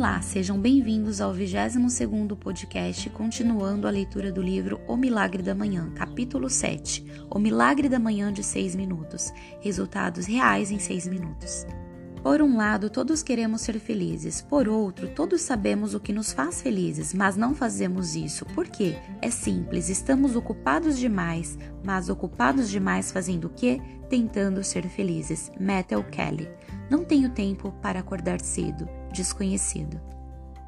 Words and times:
Olá, 0.00 0.22
sejam 0.22 0.58
bem-vindos 0.58 1.20
ao 1.20 1.30
22º 1.30 2.34
podcast, 2.34 3.10
continuando 3.10 3.86
a 3.86 3.90
leitura 3.90 4.32
do 4.32 4.40
livro 4.40 4.80
O 4.88 4.96
Milagre 4.96 5.42
da 5.42 5.54
Manhã, 5.54 5.90
capítulo 5.94 6.48
7, 6.48 7.26
O 7.28 7.38
Milagre 7.38 7.86
da 7.86 7.98
Manhã 7.98 8.32
de 8.32 8.42
6 8.42 8.76
minutos, 8.76 9.30
resultados 9.60 10.24
reais 10.24 10.70
em 10.70 10.78
6 10.78 11.06
minutos. 11.06 11.66
Por 12.22 12.40
um 12.40 12.56
lado, 12.56 12.88
todos 12.88 13.22
queremos 13.22 13.60
ser 13.60 13.78
felizes, 13.78 14.40
por 14.40 14.70
outro, 14.70 15.06
todos 15.08 15.42
sabemos 15.42 15.92
o 15.92 16.00
que 16.00 16.14
nos 16.14 16.32
faz 16.32 16.62
felizes, 16.62 17.12
mas 17.12 17.36
não 17.36 17.54
fazemos 17.54 18.16
isso. 18.16 18.46
Por 18.46 18.68
quê? 18.68 18.96
É 19.20 19.30
simples, 19.30 19.90
estamos 19.90 20.34
ocupados 20.34 20.98
demais, 20.98 21.58
mas 21.84 22.08
ocupados 22.08 22.70
demais 22.70 23.12
fazendo 23.12 23.48
o 23.48 23.50
quê? 23.50 23.78
Tentando 24.08 24.64
ser 24.64 24.88
felizes. 24.88 25.52
Metal 25.60 26.02
Kelly. 26.04 26.48
Não 26.90 27.04
tenho 27.04 27.30
tempo 27.30 27.70
para 27.80 28.00
acordar 28.00 28.40
cedo. 28.40 28.88
Desconhecido. 29.12 30.00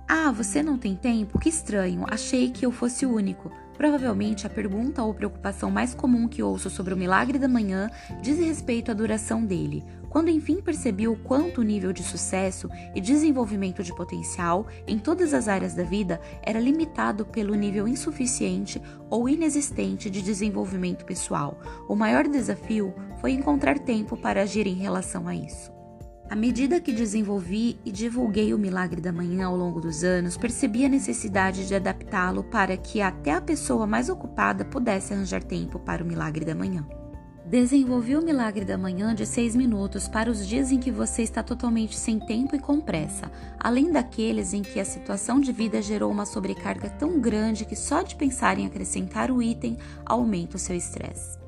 Ah, 0.09 0.31
você 0.31 0.63
não 0.63 0.79
tem 0.79 0.95
tempo? 0.95 1.37
Que 1.37 1.49
estranho, 1.49 2.05
achei 2.09 2.49
que 2.51 2.65
eu 2.65 2.71
fosse 2.71 3.05
o 3.05 3.13
único. 3.13 3.51
Provavelmente 3.77 4.47
a 4.47 4.51
pergunta 4.51 5.03
ou 5.03 5.13
preocupação 5.13 5.69
mais 5.69 5.95
comum 5.95 6.29
que 6.29 6.41
ouço 6.41 6.71
sobre 6.71 6.95
o 6.95 6.97
milagre 6.97 7.41
da 7.41 7.49
manhã 7.49 7.91
diz 8.21 8.39
respeito 8.39 8.93
à 8.93 8.95
duração 8.95 9.45
dele. 9.45 9.85
Quando 10.09 10.29
enfim 10.29 10.61
percebi 10.61 11.09
o 11.09 11.17
quanto 11.17 11.61
o 11.61 11.65
nível 11.65 11.93
de 11.93 12.05
sucesso 12.05 12.69
e 12.95 13.01
desenvolvimento 13.01 13.83
de 13.83 13.93
potencial 13.93 14.69
em 14.87 15.01
todas 15.01 15.35
as 15.35 15.49
áreas 15.49 15.75
da 15.75 15.83
vida 15.83 16.21
era 16.45 16.61
limitado 16.61 17.27
pelo 17.27 17.55
nível 17.57 17.89
insuficiente 17.89 18.81
ou 19.11 19.29
inexistente 19.29 20.09
de 20.09 20.23
desenvolvimento 20.23 21.05
pessoal, 21.05 21.59
o 21.89 21.97
maior 21.97 22.29
desafio 22.29 22.95
foi 23.21 23.33
encontrar 23.33 23.81
tempo 23.81 24.17
para 24.17 24.43
agir 24.43 24.69
em 24.69 24.75
relação 24.75 25.27
a 25.27 25.35
isso. 25.35 25.82
À 26.33 26.35
medida 26.35 26.81
que 26.81 26.95
desenvolvi 26.95 27.79
e 27.85 27.93
divulguei 27.93 28.55
o 28.55 28.59
Milagre 28.59 29.03
da 29.03 29.13
Manhã 29.13 29.49
ao 29.49 29.55
longo 29.55 29.83
dos 29.83 30.03
anos, 30.03 30.35
percebi 30.35 30.83
a 30.83 30.89
necessidade 30.89 31.69
de 31.69 31.75
adaptá-lo 31.75 32.43
para 32.43 32.75
que 32.75 33.03
até 33.03 33.35
a 33.35 33.41
pessoa 33.43 33.87
mais 33.87 34.09
ocupada 34.09 34.65
pudesse 34.65 35.13
arranjar 35.13 35.43
tempo 35.43 35.79
para 35.79 36.03
o 36.03 36.07
Milagre 36.07 36.43
da 36.43 36.55
Manhã. 36.55 36.89
Desenvolvi 37.45 38.17
o 38.17 38.25
Milagre 38.25 38.65
da 38.65 38.79
Manhã 38.79 39.15
de 39.15 39.27
6 39.27 39.55
minutos 39.55 40.09
para 40.09 40.31
os 40.31 40.49
dias 40.49 40.73
em 40.73 40.79
que 40.79 40.91
você 40.91 41.21
está 41.21 41.43
totalmente 41.43 41.99
sem 41.99 42.19
tempo 42.19 42.57
e 42.57 42.59
com 42.59 42.81
pressa, 42.81 43.31
além 43.61 43.93
daqueles 43.93 44.55
em 44.55 44.63
que 44.63 44.81
a 44.81 44.87
situação 44.87 45.39
de 45.39 45.53
vida 45.53 45.83
gerou 45.83 46.11
uma 46.11 46.25
sobrecarga 46.25 46.89
tão 46.89 47.21
grande 47.21 47.67
que 47.67 47.77
só 47.77 48.01
de 48.01 48.17
pensar 48.17 48.59
em 48.59 48.65
acrescentar 48.65 49.31
o 49.31 49.43
item 49.43 49.77
aumenta 50.07 50.57
o 50.57 50.59
seu 50.59 50.75
estresse. 50.75 51.43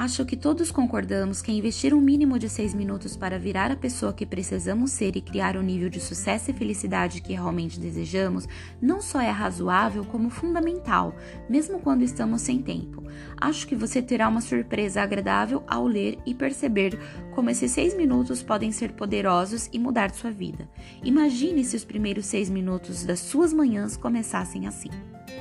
Acho 0.00 0.24
que 0.24 0.34
todos 0.34 0.70
concordamos 0.70 1.42
que 1.42 1.52
investir 1.52 1.92
um 1.92 2.00
mínimo 2.00 2.38
de 2.38 2.48
seis 2.48 2.72
minutos 2.72 3.18
para 3.18 3.38
virar 3.38 3.70
a 3.70 3.76
pessoa 3.76 4.14
que 4.14 4.24
precisamos 4.24 4.92
ser 4.92 5.14
e 5.14 5.20
criar 5.20 5.58
o 5.58 5.62
nível 5.62 5.90
de 5.90 6.00
sucesso 6.00 6.50
e 6.50 6.54
felicidade 6.54 7.20
que 7.20 7.34
realmente 7.34 7.78
desejamos 7.78 8.48
não 8.80 9.02
só 9.02 9.20
é 9.20 9.28
razoável, 9.28 10.02
como 10.02 10.30
fundamental, 10.30 11.14
mesmo 11.50 11.80
quando 11.80 12.00
estamos 12.00 12.40
sem 12.40 12.62
tempo. 12.62 13.04
Acho 13.38 13.68
que 13.68 13.76
você 13.76 14.00
terá 14.00 14.26
uma 14.26 14.40
surpresa 14.40 15.02
agradável 15.02 15.62
ao 15.66 15.86
ler 15.86 16.18
e 16.24 16.32
perceber 16.32 16.98
como 17.34 17.50
esses 17.50 17.70
seis 17.70 17.94
minutos 17.94 18.42
podem 18.42 18.72
ser 18.72 18.92
poderosos 18.92 19.68
e 19.70 19.78
mudar 19.78 20.14
sua 20.14 20.30
vida. 20.30 20.66
Imagine 21.04 21.62
se 21.62 21.76
os 21.76 21.84
primeiros 21.84 22.24
seis 22.24 22.48
minutos 22.48 23.04
das 23.04 23.18
suas 23.18 23.52
manhãs 23.52 23.98
começassem 23.98 24.66
assim. 24.66 24.88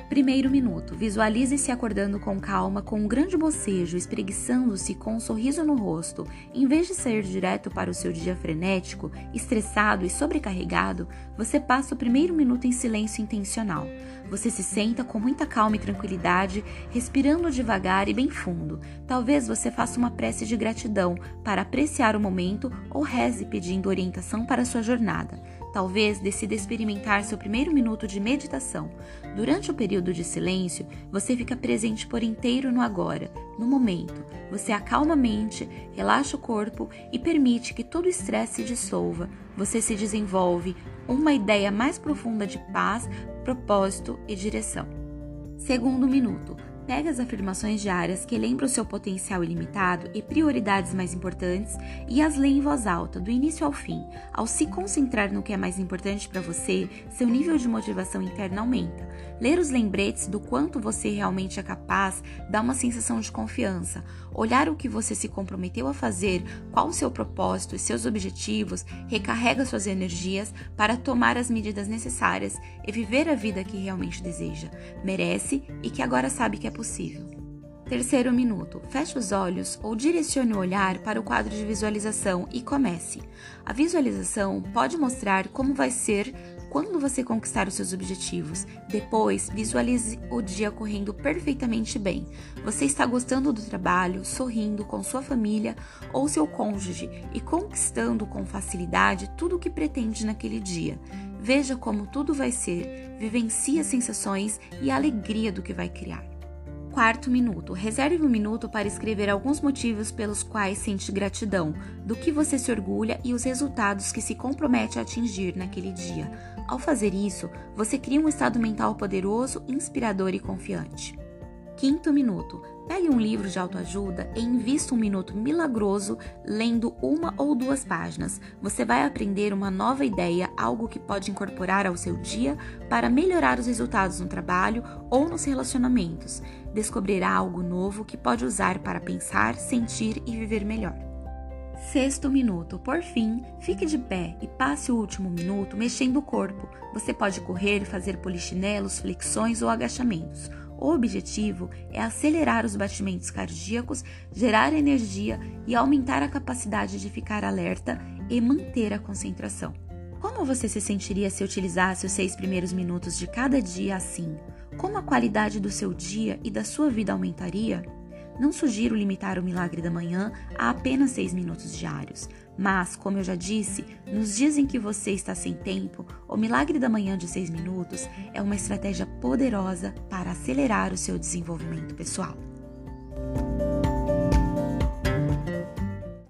Primeiro 0.09 0.49
minuto. 0.49 0.95
Visualize-se 0.95 1.71
acordando 1.71 2.19
com 2.19 2.39
calma, 2.39 2.81
com 2.81 2.99
um 2.99 3.07
grande 3.07 3.37
bocejo, 3.37 3.95
espreguiçando-se 3.95 4.95
com 4.95 5.15
um 5.15 5.19
sorriso 5.19 5.63
no 5.63 5.75
rosto. 5.75 6.25
Em 6.53 6.67
vez 6.67 6.87
de 6.87 6.95
sair 6.95 7.21
direto 7.21 7.69
para 7.69 7.91
o 7.91 7.93
seu 7.93 8.11
dia 8.11 8.35
frenético, 8.35 9.11
estressado 9.33 10.05
e 10.05 10.09
sobrecarregado, 10.09 11.07
você 11.37 11.59
passa 11.59 11.93
o 11.93 11.97
primeiro 11.97 12.33
minuto 12.33 12.65
em 12.65 12.71
silêncio 12.71 13.21
intencional. 13.21 13.87
Você 14.29 14.49
se 14.49 14.63
senta 14.63 15.03
com 15.03 15.19
muita 15.19 15.45
calma 15.45 15.75
e 15.75 15.79
tranquilidade, 15.79 16.63
respirando 16.89 17.51
devagar 17.51 18.07
e 18.07 18.13
bem 18.13 18.29
fundo. 18.29 18.79
Talvez 19.07 19.47
você 19.47 19.71
faça 19.71 19.97
uma 19.97 20.11
prece 20.11 20.45
de 20.45 20.57
gratidão 20.57 21.15
para 21.43 21.61
apreciar 21.61 22.15
o 22.15 22.19
momento 22.19 22.71
ou 22.89 23.01
reze 23.01 23.45
pedindo 23.45 23.89
orientação 23.89 24.45
para 24.45 24.65
sua 24.65 24.81
jornada. 24.81 25.41
Talvez 25.71 26.19
decida 26.19 26.55
experimentar 26.55 27.23
seu 27.23 27.37
primeiro 27.37 27.71
minuto 27.71 28.07
de 28.07 28.19
meditação. 28.19 28.89
Durante 29.35 29.69
o 29.69 29.73
período 29.73 30.11
de 30.11 30.23
silêncio, 30.23 30.85
você 31.11 31.35
fica 31.35 31.55
presente 31.55 32.07
por 32.07 32.23
inteiro 32.23 32.71
no 32.71 32.81
agora, 32.81 33.31
no 33.57 33.67
momento. 33.67 34.25
Você 34.49 34.71
acalma 34.71 35.13
a 35.13 35.17
mente, 35.17 35.69
relaxa 35.93 36.35
o 36.35 36.39
corpo 36.39 36.89
e 37.11 37.19
permite 37.19 37.73
que 37.73 37.83
todo 37.83 38.05
o 38.05 38.09
estresse 38.09 38.55
se 38.55 38.63
dissolva. 38.63 39.29
Você 39.55 39.79
se 39.81 39.95
desenvolve 39.95 40.75
uma 41.07 41.33
ideia 41.33 41.71
mais 41.71 41.99
profunda 41.99 42.47
de 42.47 42.57
paz, 42.71 43.07
propósito 43.43 44.19
e 44.27 44.35
direção. 44.35 44.87
Segundo 45.57 46.07
minuto, 46.07 46.55
Pega 46.89 47.11
as 47.11 47.19
afirmações 47.19 47.81
diárias 47.81 48.25
que 48.25 48.35
lembram 48.35 48.67
seu 48.67 48.83
potencial 48.83 49.43
ilimitado 49.43 50.09
e 50.11 50.23
prioridades 50.23 50.91
mais 50.91 51.13
importantes 51.13 51.77
e 52.07 52.19
as 52.19 52.35
lê 52.35 52.47
em 52.47 52.61
voz 52.61 52.87
alta, 52.87 53.19
do 53.19 53.29
início 53.29 53.63
ao 53.63 53.71
fim. 53.71 54.03
Ao 54.33 54.47
se 54.47 54.65
concentrar 54.65 55.31
no 55.31 55.43
que 55.43 55.53
é 55.53 55.57
mais 55.57 55.77
importante 55.77 56.27
para 56.27 56.41
você, 56.41 56.89
seu 57.11 57.27
nível 57.27 57.55
de 57.59 57.67
motivação 57.67 58.23
interna 58.23 58.61
aumenta. 58.61 59.07
Ler 59.39 59.59
os 59.59 59.69
lembretes 59.69 60.25
do 60.25 60.39
quanto 60.39 60.79
você 60.79 61.09
realmente 61.09 61.59
é 61.59 61.63
capaz 61.63 62.23
dá 62.49 62.59
uma 62.59 62.73
sensação 62.73 63.19
de 63.19 63.31
confiança. 63.31 64.03
Olhar 64.33 64.67
o 64.67 64.75
que 64.75 64.89
você 64.89 65.13
se 65.13 65.27
comprometeu 65.27 65.87
a 65.87 65.93
fazer, 65.93 66.43
qual 66.71 66.87
o 66.87 66.93
seu 66.93 67.11
propósito 67.11 67.75
e 67.75 67.79
seus 67.79 68.07
objetivos, 68.07 68.83
recarrega 69.07 69.63
suas 69.63 69.85
energias 69.85 70.51
para 70.75 70.97
tomar 70.97 71.37
as 71.37 71.51
medidas 71.51 71.87
necessárias 71.87 72.57
e 72.85 72.91
viver 72.91 73.29
a 73.29 73.35
vida 73.35 73.63
que 73.63 73.77
realmente 73.77 74.23
deseja, 74.23 74.71
merece 75.03 75.63
e 75.83 75.91
que 75.91 76.01
agora 76.01 76.31
sabe 76.31 76.57
que 76.57 76.67
é 76.67 76.78
possível. 76.79 77.25
Terceiro 77.89 78.31
minuto. 78.31 78.81
Feche 78.89 79.17
os 79.17 79.33
olhos 79.33 79.77
ou 79.83 79.95
direcione 79.95 80.53
o 80.53 80.59
olhar 80.59 80.99
para 80.99 81.19
o 81.19 81.23
quadro 81.23 81.53
de 81.53 81.65
visualização 81.65 82.47
e 82.53 82.61
comece. 82.61 83.19
A 83.65 83.73
visualização 83.73 84.61
pode 84.61 84.95
mostrar 84.95 85.49
como 85.49 85.73
vai 85.73 85.91
ser 85.91 86.33
quando 86.69 86.99
você 86.99 87.21
conquistar 87.21 87.67
os 87.67 87.73
seus 87.73 87.91
objetivos. 87.91 88.65
Depois, 88.87 89.49
visualize 89.49 90.19
o 90.29 90.41
dia 90.41 90.71
correndo 90.71 91.13
perfeitamente 91.13 91.99
bem. 91.99 92.27
Você 92.63 92.85
está 92.85 93.05
gostando 93.05 93.51
do 93.51 93.61
trabalho, 93.61 94.23
sorrindo 94.23 94.85
com 94.85 95.03
sua 95.03 95.23
família 95.23 95.75
ou 96.13 96.29
seu 96.29 96.47
cônjuge 96.47 97.09
e 97.33 97.41
conquistando 97.41 98.25
com 98.25 98.45
facilidade 98.45 99.31
tudo 99.35 99.55
o 99.55 99.59
que 99.59 99.69
pretende 99.69 100.25
naquele 100.25 100.59
dia. 100.59 100.97
Veja 101.41 101.75
como 101.75 102.05
tudo 102.05 102.35
vai 102.35 102.51
ser, 102.51 103.15
vivencie 103.17 103.79
as 103.79 103.87
sensações 103.87 104.59
e 104.79 104.91
a 104.91 104.95
alegria 104.95 105.51
do 105.51 105.63
que 105.63 105.73
vai 105.73 105.89
criar. 105.89 106.28
Quarto 106.99 107.31
minuto. 107.31 107.71
Reserve 107.71 108.21
um 108.21 108.27
minuto 108.27 108.67
para 108.67 108.85
escrever 108.85 109.29
alguns 109.29 109.61
motivos 109.61 110.11
pelos 110.11 110.43
quais 110.43 110.79
sente 110.79 111.13
gratidão, 111.13 111.73
do 112.03 112.13
que 112.13 112.29
você 112.29 112.59
se 112.59 112.69
orgulha 112.69 113.21
e 113.23 113.33
os 113.33 113.43
resultados 113.43 114.11
que 114.11 114.21
se 114.21 114.35
compromete 114.35 114.99
a 114.99 115.03
atingir 115.03 115.55
naquele 115.55 115.93
dia. 115.93 116.29
Ao 116.67 116.77
fazer 116.77 117.13
isso, 117.13 117.49
você 117.73 117.97
cria 117.97 118.19
um 118.19 118.27
estado 118.27 118.59
mental 118.59 118.95
poderoso, 118.95 119.63
inspirador 119.65 120.33
e 120.33 120.41
confiante. 120.41 121.17
Quinto 121.77 122.11
minuto. 122.11 122.61
Pegue 122.89 123.07
um 123.07 123.19
livro 123.19 123.47
de 123.47 123.59
autoajuda 123.59 124.27
e 124.35 124.41
invista 124.41 124.95
um 124.95 124.97
minuto 124.97 125.37
milagroso 125.37 126.17
lendo 126.43 126.95
uma 127.03 127.35
ou 127.37 127.53
duas 127.53 127.85
páginas. 127.85 128.41
Você 128.59 128.83
vai 128.83 129.05
aprender 129.05 129.53
uma 129.53 129.69
nova 129.69 130.03
ideia, 130.03 130.49
algo 130.57 130.87
que 130.87 130.97
pode 130.97 131.29
incorporar 131.29 131.85
ao 131.85 131.95
seu 131.95 132.17
dia 132.17 132.57
para 132.89 133.07
melhorar 133.07 133.59
os 133.59 133.67
resultados 133.67 134.19
no 134.19 134.25
trabalho 134.25 134.83
ou 135.07 135.29
nos 135.29 135.45
relacionamentos. 135.45 136.41
Descobrirá 136.73 137.31
algo 137.31 137.61
novo 137.61 138.03
que 138.03 138.17
pode 138.17 138.43
usar 138.43 138.79
para 138.79 138.99
pensar, 138.99 139.53
sentir 139.53 140.23
e 140.25 140.35
viver 140.35 140.65
melhor. 140.65 140.97
Sexto 141.91 142.27
minuto. 142.27 142.79
Por 142.79 143.03
fim, 143.03 143.43
fique 143.59 143.85
de 143.85 143.99
pé 143.99 144.35
e 144.41 144.47
passe 144.47 144.91
o 144.91 144.95
último 144.95 145.29
minuto 145.29 145.77
mexendo 145.77 146.17
o 146.17 146.23
corpo. 146.23 146.67
Você 146.91 147.13
pode 147.13 147.39
correr, 147.41 147.85
fazer 147.85 148.17
polichinelos, 148.17 148.99
flexões 148.99 149.61
ou 149.61 149.69
agachamentos. 149.69 150.49
O 150.81 150.93
objetivo 150.93 151.69
é 151.91 152.01
acelerar 152.01 152.65
os 152.65 152.77
batimentos 152.77 153.29
cardíacos, 153.29 154.01
gerar 154.31 154.71
energia 154.71 155.37
e 155.67 155.75
aumentar 155.75 156.23
a 156.23 156.29
capacidade 156.29 157.01
de 157.01 157.09
ficar 157.09 157.43
alerta 157.43 157.99
e 158.29 158.39
manter 158.39 158.93
a 158.93 158.99
concentração. 158.99 159.73
Como 160.21 160.45
você 160.45 160.69
se 160.69 160.79
sentiria 160.79 161.29
se 161.29 161.43
utilizasse 161.43 162.05
os 162.05 162.13
seis 162.13 162.33
primeiros 162.33 162.71
minutos 162.71 163.17
de 163.17 163.27
cada 163.27 163.61
dia 163.61 163.97
assim? 163.97 164.37
Como 164.77 164.97
a 164.97 165.03
qualidade 165.03 165.59
do 165.59 165.69
seu 165.69 165.93
dia 165.93 166.39
e 166.43 166.49
da 166.49 166.63
sua 166.63 166.89
vida 166.89 167.11
aumentaria? 167.11 167.83
Não 168.39 168.53
sugiro 168.53 168.95
limitar 168.95 169.37
o 169.37 169.43
milagre 169.43 169.81
da 169.81 169.91
manhã 169.91 170.31
a 170.57 170.69
apenas 170.69 171.11
seis 171.11 171.33
minutos 171.33 171.77
diários, 171.77 172.29
mas, 172.57 172.95
como 172.95 173.17
eu 173.17 173.23
já 173.23 173.35
disse, 173.35 173.85
nos 174.07 174.35
dias 174.35 174.57
em 174.57 174.65
que 174.65 174.79
você 174.79 175.11
está 175.11 175.35
sem 175.35 175.53
tempo, 175.53 176.05
o 176.27 176.37
milagre 176.37 176.79
da 176.79 176.89
manhã 176.89 177.17
de 177.17 177.27
seis 177.27 177.49
minutos 177.49 178.07
é 178.33 178.41
uma 178.41 178.55
estratégia 178.55 179.05
poderosa 179.05 179.93
para 180.09 180.31
acelerar 180.31 180.93
o 180.93 180.97
seu 180.97 181.19
desenvolvimento 181.19 181.93
pessoal. 181.95 182.48